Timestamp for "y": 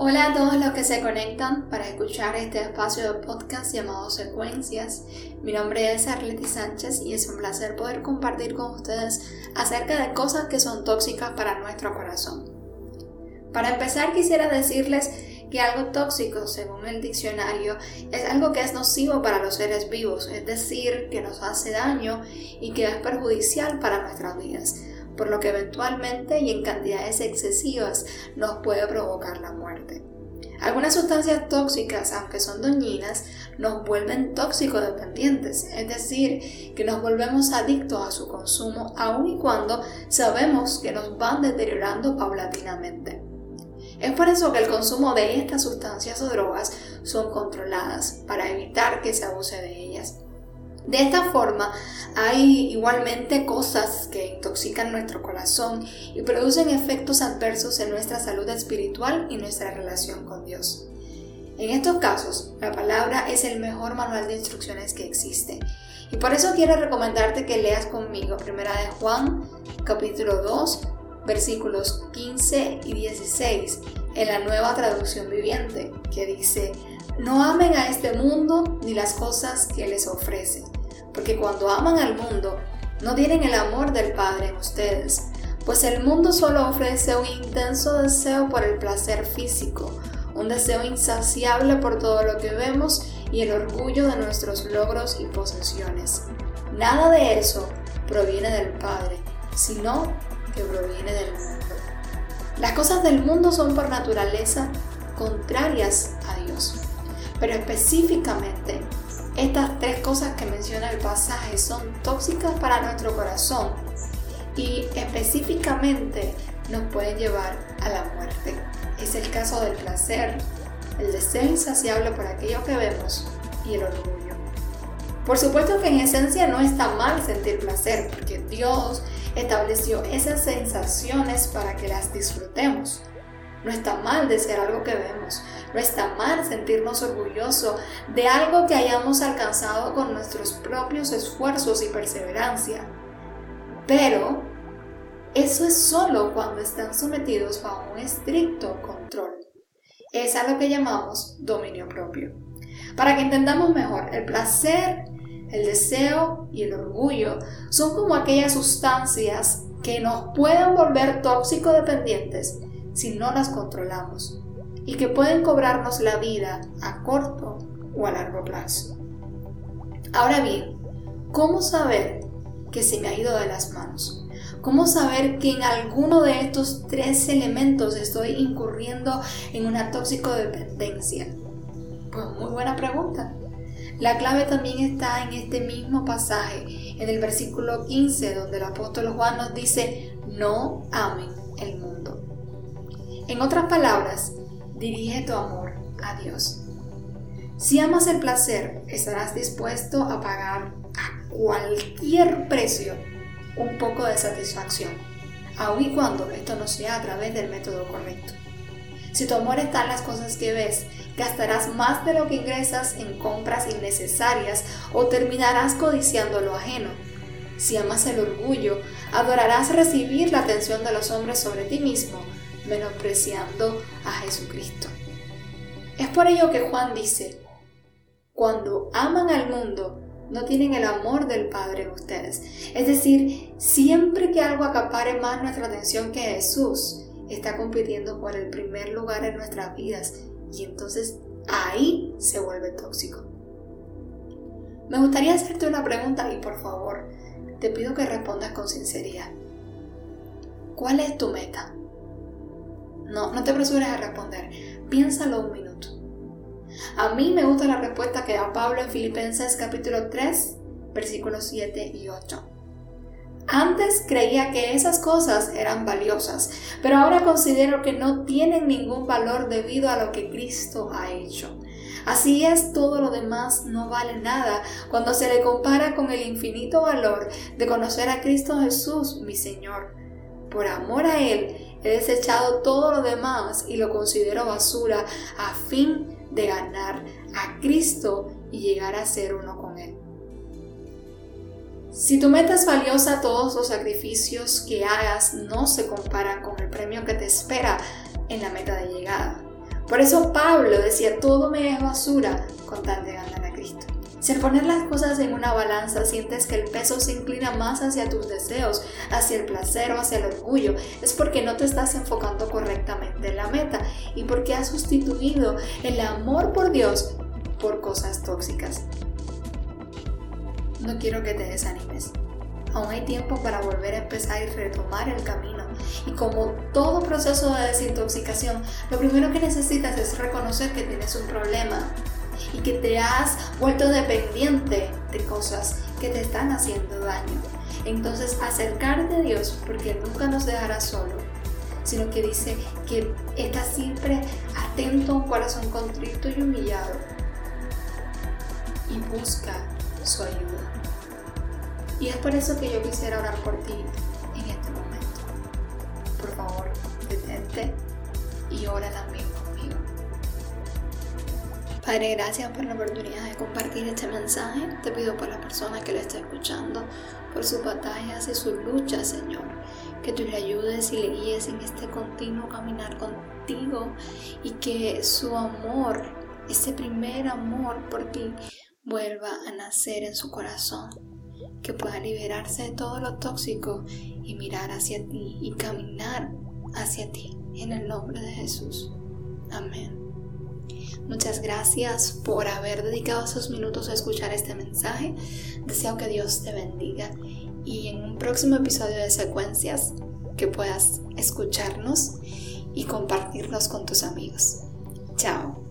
7.04-7.14, 22.60-22.72, 26.40-26.50, 39.26-39.38, 56.14-56.22, 59.28-59.36, 66.10-66.16, 72.86-72.94, 93.32-93.40, 95.18-95.24, 114.56-114.86, 123.64-123.74, 141.82-141.88, 156.52-156.62, 164.84-164.96, 205.84-205.94, 240.52-240.64, 246.32-246.38, 261.96-262.08, 283.68-283.76, 288.50-288.60, 314.16-314.24, 324.42-324.46, 326.06-326.12, 332.52-332.58, 346.28-346.42, 348.90-348.98, 352.00-352.08, 358.50-358.66, 368.28-368.34, 370.92-370.98, 374.44-374.50, 383.88-384.34, 385.40-385.54, 397.64-397.88, 402.74-402.84